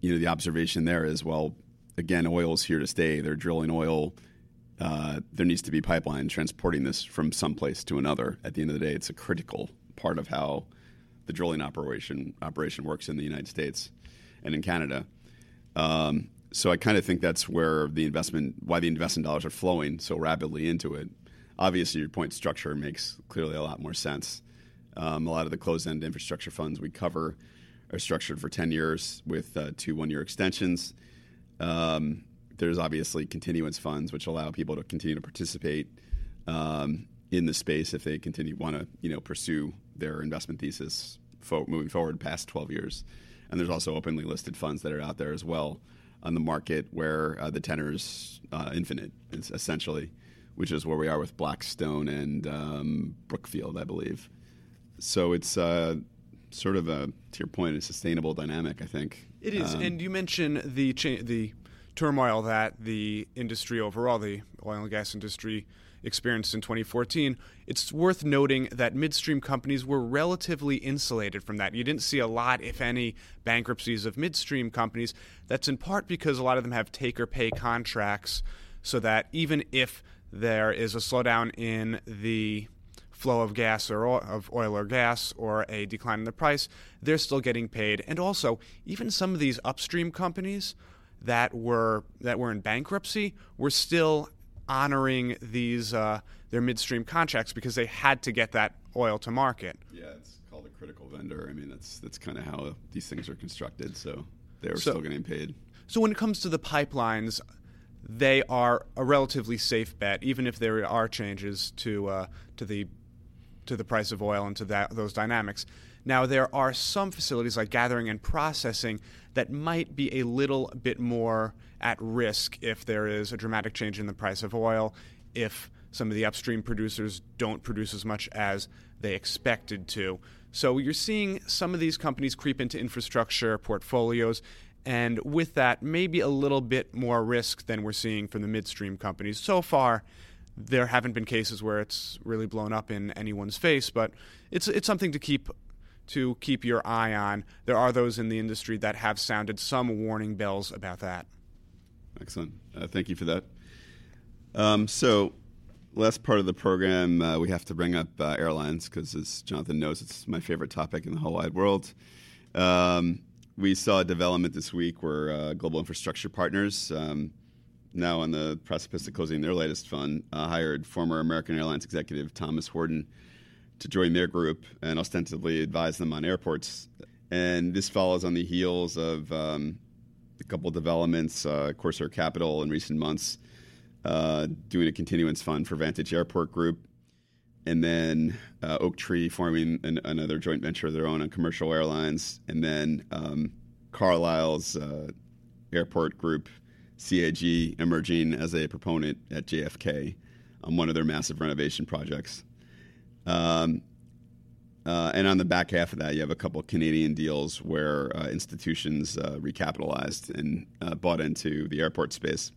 you 0.00 0.12
know 0.12 0.18
the 0.18 0.28
observation 0.28 0.84
there 0.84 1.04
is 1.04 1.24
well, 1.24 1.54
again, 1.96 2.26
oil 2.26 2.54
is 2.54 2.64
here 2.64 2.78
to 2.78 2.86
stay. 2.86 3.20
They're 3.20 3.36
drilling 3.36 3.70
oil. 3.70 4.14
Uh, 4.80 5.20
there 5.32 5.46
needs 5.46 5.62
to 5.62 5.70
be 5.70 5.80
pipeline 5.80 6.28
transporting 6.28 6.82
this 6.82 7.04
from 7.04 7.30
some 7.30 7.54
place 7.54 7.84
to 7.84 7.98
another. 7.98 8.38
At 8.42 8.54
the 8.54 8.62
end 8.62 8.70
of 8.70 8.78
the 8.78 8.84
day, 8.84 8.92
it's 8.92 9.10
a 9.10 9.14
critical 9.14 9.70
part 9.96 10.18
of 10.18 10.28
how 10.28 10.64
the 11.26 11.32
drilling 11.32 11.62
operation 11.62 12.34
operation 12.42 12.84
works 12.84 13.08
in 13.08 13.16
the 13.16 13.22
United 13.22 13.48
States 13.48 13.90
and 14.42 14.54
in 14.54 14.62
Canada. 14.62 15.06
Um, 15.76 16.28
so 16.52 16.70
I 16.70 16.76
kind 16.76 16.98
of 16.98 17.04
think 17.04 17.20
that's 17.20 17.48
where 17.48 17.88
the 17.88 18.04
investment, 18.04 18.56
why 18.60 18.80
the 18.80 18.88
investment 18.88 19.26
dollars 19.26 19.44
are 19.44 19.50
flowing 19.50 19.98
so 19.98 20.16
rapidly 20.16 20.68
into 20.68 20.94
it. 20.94 21.08
Obviously, 21.62 22.00
your 22.00 22.08
point 22.08 22.32
structure 22.32 22.74
makes 22.74 23.20
clearly 23.28 23.54
a 23.54 23.62
lot 23.62 23.80
more 23.80 23.94
sense. 23.94 24.42
Um, 24.96 25.28
a 25.28 25.30
lot 25.30 25.44
of 25.44 25.52
the 25.52 25.56
closed-end 25.56 26.02
infrastructure 26.02 26.50
funds 26.50 26.80
we 26.80 26.90
cover 26.90 27.36
are 27.92 28.00
structured 28.00 28.40
for 28.40 28.48
10 28.48 28.72
years 28.72 29.22
with 29.28 29.56
uh, 29.56 29.70
two 29.76 29.94
one 29.94 30.10
year 30.10 30.20
extensions. 30.20 30.92
Um, 31.60 32.24
there's 32.58 32.78
obviously 32.78 33.26
continuance 33.26 33.78
funds, 33.78 34.12
which 34.12 34.26
allow 34.26 34.50
people 34.50 34.74
to 34.74 34.82
continue 34.82 35.14
to 35.14 35.20
participate 35.20 35.86
um, 36.48 37.06
in 37.30 37.46
the 37.46 37.54
space 37.54 37.94
if 37.94 38.02
they 38.02 38.18
continue 38.18 38.56
want 38.56 38.76
to 38.76 38.88
you 39.00 39.08
know 39.08 39.20
pursue 39.20 39.72
their 39.94 40.20
investment 40.20 40.58
thesis 40.58 41.20
moving 41.68 41.88
forward 41.88 42.18
past 42.18 42.48
12 42.48 42.72
years. 42.72 43.04
And 43.52 43.60
there's 43.60 43.70
also 43.70 43.94
openly 43.94 44.24
listed 44.24 44.56
funds 44.56 44.82
that 44.82 44.90
are 44.90 45.00
out 45.00 45.16
there 45.16 45.32
as 45.32 45.44
well 45.44 45.80
on 46.24 46.34
the 46.34 46.40
market 46.40 46.86
where 46.90 47.40
uh, 47.40 47.50
the 47.50 47.60
tenor 47.60 47.92
is 47.92 48.40
uh, 48.50 48.72
infinite, 48.74 49.12
essentially, 49.32 50.10
which 50.54 50.72
is 50.72 50.84
where 50.86 50.96
we 50.96 51.08
are 51.08 51.18
with 51.18 51.36
Blackstone 51.36 52.08
and 52.08 52.46
um, 52.46 53.14
Brookfield, 53.28 53.78
I 53.78 53.84
believe. 53.84 54.28
So 54.98 55.32
it's 55.32 55.56
uh, 55.56 55.96
sort 56.50 56.76
of 56.76 56.88
a, 56.88 57.06
to 57.06 57.38
your 57.38 57.48
point, 57.48 57.76
a 57.76 57.80
sustainable 57.80 58.34
dynamic, 58.34 58.82
I 58.82 58.86
think. 58.86 59.28
It 59.40 59.54
is. 59.54 59.74
Um, 59.74 59.82
and 59.82 60.00
you 60.00 60.10
mentioned 60.10 60.62
the 60.64 60.92
cha- 60.92 61.22
the 61.22 61.52
turmoil 61.96 62.42
that 62.42 62.74
the 62.78 63.28
industry 63.34 63.80
overall, 63.80 64.18
the 64.18 64.42
oil 64.64 64.82
and 64.82 64.90
gas 64.90 65.14
industry, 65.14 65.66
experienced 66.02 66.54
in 66.54 66.60
2014, 66.60 67.36
it's 67.66 67.92
worth 67.92 68.24
noting 68.24 68.68
that 68.72 68.94
midstream 68.94 69.40
companies 69.40 69.84
were 69.84 70.00
relatively 70.00 70.76
insulated 70.76 71.44
from 71.44 71.56
that. 71.58 71.74
You 71.74 71.84
didn't 71.84 72.02
see 72.02 72.18
a 72.18 72.26
lot, 72.26 72.60
if 72.62 72.80
any, 72.80 73.14
bankruptcies 73.44 74.04
of 74.04 74.16
midstream 74.16 74.70
companies. 74.70 75.14
That's 75.46 75.68
in 75.68 75.76
part 75.76 76.08
because 76.08 76.38
a 76.38 76.42
lot 76.42 76.56
of 76.56 76.64
them 76.64 76.72
have 76.72 76.90
take 76.90 77.20
or 77.20 77.26
pay 77.26 77.50
contracts, 77.50 78.42
so 78.82 78.98
that 79.00 79.28
even 79.32 79.64
if 79.70 80.02
there 80.32 80.72
is 80.72 80.94
a 80.94 80.98
slowdown 80.98 81.50
in 81.56 82.00
the 82.06 82.68
flow 83.10 83.42
of 83.42 83.54
gas 83.54 83.90
or 83.90 84.06
oil, 84.06 84.24
of 84.28 84.50
oil 84.52 84.76
or 84.76 84.84
gas 84.84 85.32
or 85.36 85.64
a 85.68 85.86
decline 85.86 86.20
in 86.20 86.24
the 86.24 86.32
price, 86.32 86.68
they're 87.00 87.18
still 87.18 87.40
getting 87.40 87.68
paid. 87.68 88.02
And 88.08 88.18
also, 88.18 88.58
even 88.84 89.10
some 89.10 89.32
of 89.32 89.38
these 89.38 89.60
upstream 89.64 90.10
companies 90.10 90.74
that 91.20 91.54
were 91.54 92.02
that 92.20 92.38
were 92.38 92.50
in 92.50 92.60
bankruptcy 92.60 93.34
were 93.56 93.70
still 93.70 94.28
honoring 94.68 95.36
these 95.40 95.94
uh, 95.94 96.20
their 96.50 96.60
midstream 96.60 97.04
contracts 97.04 97.52
because 97.52 97.74
they 97.74 97.86
had 97.86 98.22
to 98.22 98.32
get 98.32 98.52
that 98.52 98.74
oil 98.96 99.18
to 99.18 99.30
market. 99.30 99.78
Yeah, 99.92 100.04
it's 100.16 100.40
called 100.50 100.66
a 100.66 100.70
critical 100.70 101.06
vendor. 101.06 101.46
I 101.48 101.52
mean, 101.52 101.68
that's 101.68 102.00
that's 102.00 102.18
kind 102.18 102.38
of 102.38 102.44
how 102.44 102.74
these 102.90 103.08
things 103.08 103.28
are 103.28 103.36
constructed. 103.36 103.96
So 103.96 104.24
they 104.60 104.68
are 104.68 104.76
so, 104.76 104.90
still 104.90 105.00
getting 105.00 105.22
paid. 105.22 105.54
So 105.86 106.00
when 106.00 106.10
it 106.10 106.16
comes 106.16 106.40
to 106.40 106.48
the 106.48 106.58
pipelines, 106.58 107.40
they 108.08 108.42
are 108.48 108.86
a 108.96 109.04
relatively 109.04 109.58
safe 109.58 109.98
bet, 109.98 110.22
even 110.22 110.46
if 110.46 110.58
there 110.58 110.84
are 110.86 111.08
changes 111.08 111.72
to 111.76 112.08
uh, 112.08 112.26
to 112.56 112.64
the 112.64 112.86
to 113.66 113.76
the 113.76 113.84
price 113.84 114.12
of 114.12 114.22
oil 114.22 114.46
and 114.46 114.56
to 114.56 114.64
that, 114.66 114.94
those 114.94 115.12
dynamics. 115.12 115.66
Now, 116.04 116.26
there 116.26 116.52
are 116.54 116.72
some 116.72 117.12
facilities 117.12 117.56
like 117.56 117.70
gathering 117.70 118.08
and 118.08 118.20
processing 118.20 119.00
that 119.34 119.52
might 119.52 119.94
be 119.94 120.18
a 120.18 120.24
little 120.24 120.72
bit 120.82 120.98
more 120.98 121.54
at 121.80 121.96
risk 122.00 122.58
if 122.60 122.84
there 122.84 123.06
is 123.06 123.32
a 123.32 123.36
dramatic 123.36 123.72
change 123.72 124.00
in 124.00 124.06
the 124.06 124.12
price 124.12 124.42
of 124.42 124.54
oil, 124.54 124.94
if 125.34 125.70
some 125.92 126.08
of 126.08 126.14
the 126.14 126.24
upstream 126.24 126.62
producers 126.62 127.22
don't 127.38 127.62
produce 127.62 127.94
as 127.94 128.04
much 128.04 128.28
as 128.32 128.68
they 129.00 129.14
expected 129.14 129.86
to. 129.88 130.18
So 130.50 130.78
you're 130.78 130.92
seeing 130.92 131.40
some 131.46 131.72
of 131.72 131.80
these 131.80 131.96
companies 131.96 132.34
creep 132.34 132.60
into 132.60 132.78
infrastructure 132.78 133.56
portfolios, 133.58 134.42
and 134.84 135.18
with 135.24 135.54
that, 135.54 135.82
maybe 135.82 136.20
a 136.20 136.28
little 136.28 136.60
bit 136.60 136.94
more 136.94 137.24
risk 137.24 137.66
than 137.66 137.82
we're 137.82 137.92
seeing 137.92 138.26
from 138.26 138.42
the 138.42 138.48
midstream 138.48 138.96
companies. 138.96 139.38
So 139.38 139.62
far, 139.62 140.02
there 140.56 140.86
haven't 140.86 141.12
been 141.12 141.24
cases 141.24 141.62
where 141.62 141.80
it's 141.80 142.18
really 142.24 142.46
blown 142.46 142.72
up 142.72 142.90
in 142.90 143.10
anyone's 143.12 143.56
face, 143.56 143.90
but 143.90 144.12
it's 144.50 144.68
it's 144.68 144.86
something 144.86 145.12
to 145.12 145.18
keep 145.18 145.48
to 146.08 146.36
keep 146.40 146.64
your 146.64 146.82
eye 146.84 147.14
on. 147.14 147.44
There 147.64 147.76
are 147.76 147.92
those 147.92 148.18
in 148.18 148.28
the 148.28 148.38
industry 148.38 148.76
that 148.78 148.96
have 148.96 149.18
sounded 149.18 149.58
some 149.60 150.04
warning 150.04 150.34
bells 150.34 150.72
about 150.72 150.98
that. 151.00 151.26
Excellent. 152.20 152.52
Uh, 152.76 152.86
thank 152.86 153.08
you 153.08 153.16
for 153.16 153.24
that. 153.24 153.44
Um, 154.54 154.86
so, 154.86 155.32
last 155.94 156.22
part 156.22 156.38
of 156.38 156.46
the 156.46 156.52
program, 156.52 157.22
uh, 157.22 157.38
we 157.38 157.48
have 157.48 157.64
to 157.66 157.74
bring 157.74 157.94
up 157.94 158.08
uh, 158.20 158.36
airlines 158.38 158.88
because, 158.88 159.14
as 159.14 159.42
Jonathan 159.42 159.78
knows, 159.78 160.02
it's 160.02 160.28
my 160.28 160.40
favorite 160.40 160.70
topic 160.70 161.06
in 161.06 161.14
the 161.14 161.20
whole 161.20 161.32
wide 161.32 161.54
world. 161.54 161.94
Um, 162.54 163.20
we 163.56 163.74
saw 163.74 164.00
a 164.00 164.04
development 164.04 164.54
this 164.54 164.72
week 164.72 165.02
where 165.02 165.30
uh, 165.30 165.54
Global 165.54 165.78
Infrastructure 165.78 166.28
Partners, 166.28 166.90
um, 166.92 167.30
now 167.92 168.20
on 168.20 168.30
the 168.30 168.58
precipice 168.64 169.06
of 169.06 169.14
closing 169.14 169.40
their 169.40 169.52
latest 169.52 169.88
fund, 169.88 170.22
uh, 170.32 170.48
hired 170.48 170.86
former 170.86 171.20
American 171.20 171.58
Airlines 171.58 171.84
executive 171.84 172.32
Thomas 172.32 172.66
Horton 172.66 173.06
to 173.78 173.88
join 173.88 174.12
their 174.12 174.26
group 174.26 174.64
and 174.80 174.98
ostensibly 174.98 175.62
advise 175.62 175.98
them 175.98 176.12
on 176.12 176.24
airports. 176.24 176.88
And 177.30 177.74
this 177.74 177.88
follows 177.88 178.24
on 178.24 178.34
the 178.34 178.44
heels 178.44 178.96
of 178.96 179.30
um, 179.32 179.78
a 180.40 180.44
couple 180.44 180.68
of 180.68 180.74
developments, 180.74 181.44
uh, 181.44 181.72
Corsair 181.76 182.08
Capital 182.08 182.62
in 182.62 182.70
recent 182.70 182.98
months, 182.98 183.38
uh, 184.04 184.46
doing 184.68 184.88
a 184.88 184.92
continuance 184.92 185.42
fund 185.42 185.68
for 185.68 185.76
Vantage 185.76 186.14
Airport 186.14 186.52
Group, 186.52 186.78
and 187.66 187.82
then 187.82 188.38
uh, 188.62 188.78
Oaktree 188.80 189.28
forming 189.28 189.78
an, 189.84 190.00
another 190.04 190.38
joint 190.38 190.62
venture 190.62 190.86
of 190.86 190.92
their 190.92 191.06
own 191.06 191.22
on 191.22 191.30
commercial 191.30 191.72
airlines, 191.72 192.40
and 192.48 192.62
then 192.62 193.04
um, 193.12 193.52
Carlyle's 193.92 194.76
uh, 194.76 195.08
airport 195.72 196.18
group, 196.18 196.48
CAG, 196.98 197.80
emerging 197.80 198.34
as 198.34 198.54
a 198.54 198.66
proponent 198.66 199.18
at 199.30 199.46
JFK 199.46 200.14
on 200.64 200.76
one 200.76 200.88
of 200.88 200.94
their 200.94 201.04
massive 201.04 201.40
renovation 201.40 201.86
projects. 201.86 202.44
Um, 203.26 203.82
uh, 204.84 205.12
and 205.14 205.28
on 205.28 205.38
the 205.38 205.44
back 205.44 205.70
half 205.70 205.92
of 205.92 206.00
that, 206.00 206.14
you 206.14 206.20
have 206.20 206.30
a 206.30 206.36
couple 206.36 206.60
Canadian 206.64 207.14
deals 207.14 207.58
where 207.62 208.14
uh, 208.16 208.26
institutions 208.28 209.16
uh, 209.16 209.38
recapitalized 209.40 210.30
and 210.30 210.66
uh, 210.80 210.94
bought 210.94 211.20
into 211.20 211.68
the 211.68 211.80
airport 211.80 212.12
space. 212.12 212.50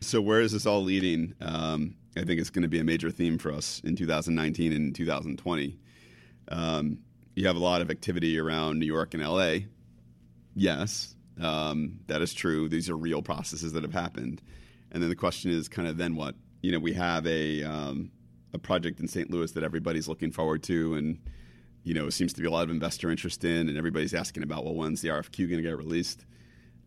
So, 0.00 0.20
where 0.20 0.40
is 0.40 0.52
this 0.52 0.64
all 0.64 0.82
leading? 0.82 1.34
Um, 1.40 1.96
I 2.16 2.22
think 2.22 2.40
it's 2.40 2.50
going 2.50 2.62
to 2.62 2.68
be 2.68 2.78
a 2.78 2.84
major 2.84 3.10
theme 3.10 3.36
for 3.36 3.52
us 3.52 3.80
in 3.84 3.96
2019 3.96 4.72
and 4.72 4.94
2020. 4.94 5.78
Um, 6.48 6.98
you 7.34 7.46
have 7.46 7.56
a 7.56 7.60
lot 7.60 7.82
of 7.82 7.90
activity 7.90 8.38
around 8.38 8.78
New 8.78 8.86
York 8.86 9.14
and 9.14 9.22
LA. 9.22 9.66
Yes, 10.54 11.14
um, 11.40 12.00
that 12.06 12.22
is 12.22 12.32
true. 12.32 12.68
These 12.68 12.88
are 12.88 12.96
real 12.96 13.22
processes 13.22 13.72
that 13.72 13.82
have 13.82 13.92
happened. 13.92 14.40
And 14.92 15.02
then 15.02 15.10
the 15.10 15.16
question 15.16 15.50
is 15.50 15.68
kind 15.68 15.88
of 15.88 15.96
then 15.96 16.14
what? 16.14 16.34
You 16.62 16.72
know, 16.72 16.78
we 16.78 16.92
have 16.94 17.26
a 17.26 17.64
um, 17.64 18.10
a 18.54 18.58
project 18.58 19.00
in 19.00 19.08
St. 19.08 19.30
Louis 19.30 19.50
that 19.52 19.64
everybody's 19.64 20.08
looking 20.08 20.30
forward 20.30 20.62
to, 20.64 20.94
and 20.94 21.18
you 21.82 21.94
know 21.94 22.08
seems 22.08 22.32
to 22.34 22.40
be 22.40 22.46
a 22.46 22.50
lot 22.50 22.64
of 22.64 22.70
investor 22.70 23.10
interest 23.10 23.44
in, 23.44 23.68
and 23.68 23.76
everybody's 23.76 24.14
asking 24.14 24.44
about, 24.44 24.64
well, 24.64 24.74
when's 24.74 25.00
the 25.00 25.08
RFQ 25.08 25.48
going 25.48 25.62
to 25.62 25.68
get 25.68 25.76
released? 25.76 26.24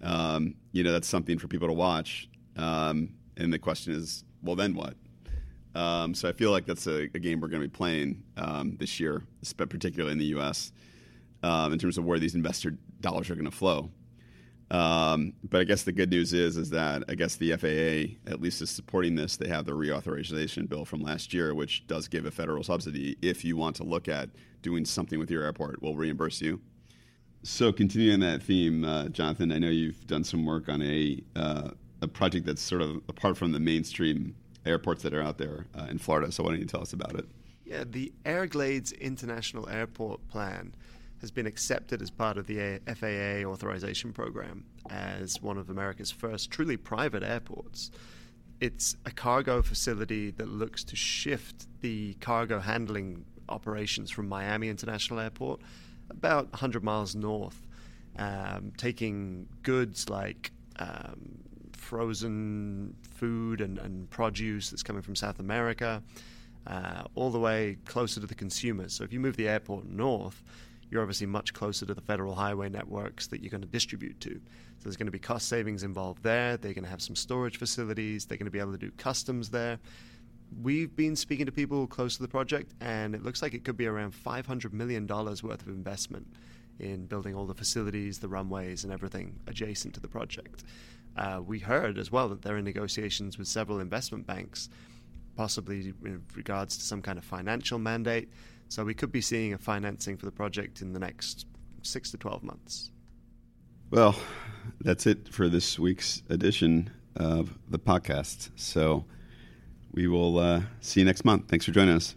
Um, 0.01 0.55
you 0.71 0.83
know, 0.83 0.93
that's 0.93 1.07
something 1.09 1.37
for 1.37 1.47
people 1.47 1.67
to 1.67 1.73
watch. 1.73 2.29
Um, 2.57 3.09
and 3.37 3.51
the 3.51 3.59
question 3.59 3.93
is, 3.93 4.23
well, 4.43 4.55
then 4.55 4.75
what? 4.75 4.95
Um, 5.73 6.13
so 6.13 6.27
I 6.27 6.33
feel 6.33 6.51
like 6.51 6.65
that's 6.65 6.87
a, 6.87 7.03
a 7.13 7.19
game 7.19 7.39
we're 7.39 7.47
going 7.47 7.61
to 7.61 7.67
be 7.67 7.75
playing 7.75 8.23
um, 8.37 8.75
this 8.79 8.99
year, 8.99 9.23
particularly 9.57 10.11
in 10.11 10.17
the 10.17 10.25
U.S. 10.25 10.71
Um, 11.43 11.73
in 11.73 11.79
terms 11.79 11.97
of 11.97 12.05
where 12.05 12.19
these 12.19 12.35
investor 12.35 12.75
dollars 12.99 13.29
are 13.29 13.35
going 13.35 13.45
to 13.45 13.51
flow. 13.51 13.89
Um, 14.71 15.33
but 15.43 15.59
I 15.59 15.63
guess 15.65 15.83
the 15.83 15.91
good 15.91 16.09
news 16.09 16.31
is 16.31 16.55
is 16.55 16.69
that 16.69 17.03
I 17.09 17.15
guess 17.15 17.35
the 17.35 17.51
FAA 17.57 18.31
at 18.31 18.41
least 18.41 18.61
is 18.61 18.69
supporting 18.69 19.15
this. 19.15 19.35
They 19.35 19.49
have 19.49 19.65
the 19.65 19.73
reauthorization 19.73 20.67
bill 20.69 20.85
from 20.85 21.01
last 21.01 21.33
year, 21.33 21.53
which 21.53 21.85
does 21.87 22.07
give 22.07 22.25
a 22.25 22.31
federal 22.31 22.63
subsidy 22.63 23.17
if 23.21 23.43
you 23.43 23.57
want 23.57 23.75
to 23.77 23.83
look 23.83 24.07
at 24.07 24.29
doing 24.61 24.85
something 24.85 25.19
with 25.19 25.29
your 25.29 25.43
airport. 25.43 25.81
We'll 25.81 25.95
reimburse 25.95 26.39
you. 26.39 26.61
So 27.43 27.73
continuing 27.73 28.21
that 28.21 28.43
theme, 28.43 28.85
uh, 28.85 29.09
Jonathan, 29.09 29.51
I 29.51 29.57
know 29.57 29.69
you've 29.69 30.07
done 30.07 30.23
some 30.23 30.45
work 30.45 30.69
on 30.69 30.81
a 30.81 31.21
uh, 31.35 31.71
a 32.01 32.07
project 32.07 32.45
that's 32.45 32.61
sort 32.61 32.81
of 32.81 32.97
apart 33.07 33.37
from 33.37 33.51
the 33.51 33.59
mainstream 33.59 34.35
airports 34.65 35.03
that 35.03 35.13
are 35.13 35.21
out 35.21 35.37
there 35.37 35.65
uh, 35.77 35.87
in 35.89 35.97
Florida. 35.97 36.31
So 36.31 36.43
why 36.43 36.51
don't 36.51 36.59
you 36.59 36.65
tell 36.65 36.81
us 36.81 36.93
about 36.93 37.15
it? 37.15 37.25
Yeah, 37.65 37.83
the 37.89 38.11
Airglades 38.25 38.97
International 38.99 39.69
Airport 39.69 40.27
Plan 40.27 40.73
has 41.21 41.31
been 41.31 41.45
accepted 41.45 42.01
as 42.01 42.09
part 42.09 42.37
of 42.37 42.47
the 42.47 42.79
FAA 42.87 43.47
authorization 43.47 44.11
program 44.11 44.65
as 44.89 45.41
one 45.41 45.57
of 45.57 45.69
America's 45.69 46.11
first 46.11 46.49
truly 46.49 46.77
private 46.77 47.23
airports. 47.23 47.91
It's 48.59 48.95
a 49.05 49.11
cargo 49.11 49.61
facility 49.61 50.31
that 50.31 50.47
looks 50.47 50.83
to 50.85 50.95
shift 50.95 51.67
the 51.81 52.15
cargo 52.15 52.59
handling 52.59 53.25
operations 53.49 54.09
from 54.09 54.27
Miami 54.27 54.67
International 54.69 55.19
Airport 55.19 55.61
about 56.09 56.51
100 56.51 56.83
miles 56.83 57.15
north, 57.15 57.65
um, 58.17 58.73
taking 58.77 59.47
goods 59.63 60.09
like 60.09 60.51
um, 60.77 61.40
frozen 61.81 62.95
food 63.01 63.59
and, 63.61 63.77
and, 63.79 64.09
produce 64.09 64.69
that's 64.69 64.83
coming 64.83 65.01
from 65.01 65.15
South 65.15 65.39
America. 65.39 66.01
Uh, 66.67 67.03
all 67.15 67.31
the 67.31 67.39
way 67.39 67.75
closer 67.85 68.21
to 68.21 68.27
the 68.27 68.35
consumers. 68.35 68.93
So 68.93 69.03
if 69.03 69.11
you 69.11 69.19
move 69.19 69.35
the 69.35 69.47
airport 69.47 69.87
north, 69.87 70.43
you're 70.91 71.01
obviously 71.01 71.25
much 71.25 71.53
closer 71.53 71.87
to 71.87 71.93
the 71.95 72.01
federal 72.01 72.35
highway 72.35 72.69
networks 72.69 73.25
that 73.27 73.41
you're 73.41 73.49
going 73.49 73.61
to 73.61 73.67
distribute 73.67 74.19
to. 74.19 74.29
So 74.29 74.83
there's 74.83 74.95
going 74.95 75.07
to 75.07 75.11
be 75.11 75.17
cost 75.17 75.47
savings 75.47 75.81
involved 75.81 76.21
there. 76.21 76.57
They're 76.57 76.73
going 76.73 76.83
to 76.83 76.89
have 76.89 77.01
some 77.01 77.15
storage 77.15 77.57
facilities. 77.57 78.25
They're 78.25 78.37
going 78.37 78.45
to 78.45 78.51
be 78.51 78.59
able 78.59 78.73
to 78.73 78.77
do 78.77 78.91
customs 78.91 79.49
there. 79.49 79.79
We've 80.61 80.95
been 80.95 81.15
speaking 81.15 81.47
to 81.47 81.51
people 81.51 81.87
close 81.87 82.17
to 82.17 82.21
the 82.21 82.27
project, 82.27 82.73
and 82.79 83.15
it 83.15 83.23
looks 83.23 83.41
like 83.41 83.55
it 83.55 83.63
could 83.63 83.77
be 83.77 83.87
around 83.87 84.13
$500 84.13 84.71
million 84.73 85.07
worth 85.07 85.43
of 85.43 85.67
investment 85.67 86.27
in 86.79 87.05
building 87.05 87.35
all 87.35 87.45
the 87.45 87.53
facilities, 87.53 88.19
the 88.19 88.27
runways, 88.27 88.83
and 88.83 88.91
everything 88.91 89.39
adjacent 89.47 89.93
to 89.93 89.99
the 89.99 90.07
project. 90.07 90.63
Uh, 91.17 91.41
we 91.45 91.59
heard 91.59 91.97
as 91.97 92.11
well 92.11 92.29
that 92.29 92.41
they're 92.41 92.57
in 92.57 92.65
negotiations 92.65 93.37
with 93.37 93.47
several 93.47 93.79
investment 93.79 94.25
banks, 94.25 94.69
possibly 95.35 95.93
in 96.05 96.23
regards 96.35 96.77
to 96.77 96.83
some 96.83 97.01
kind 97.01 97.17
of 97.17 97.25
financial 97.25 97.77
mandate. 97.77 98.29
So 98.69 98.85
we 98.85 98.93
could 98.93 99.11
be 99.11 99.21
seeing 99.21 99.53
a 99.53 99.57
financing 99.57 100.17
for 100.17 100.25
the 100.25 100.31
project 100.31 100.81
in 100.81 100.93
the 100.93 100.99
next 100.99 101.45
six 101.81 102.11
to 102.11 102.17
12 102.17 102.43
months. 102.43 102.91
Well, 103.89 104.15
that's 104.79 105.05
it 105.05 105.27
for 105.33 105.49
this 105.49 105.77
week's 105.77 106.23
edition 106.29 106.89
of 107.17 107.57
the 107.69 107.79
podcast. 107.79 108.49
So 108.55 109.05
we 109.91 110.07
will 110.07 110.39
uh, 110.39 110.61
see 110.79 111.01
you 111.01 111.05
next 111.05 111.25
month. 111.25 111.49
Thanks 111.49 111.65
for 111.65 111.71
joining 111.71 111.95
us. 111.95 112.15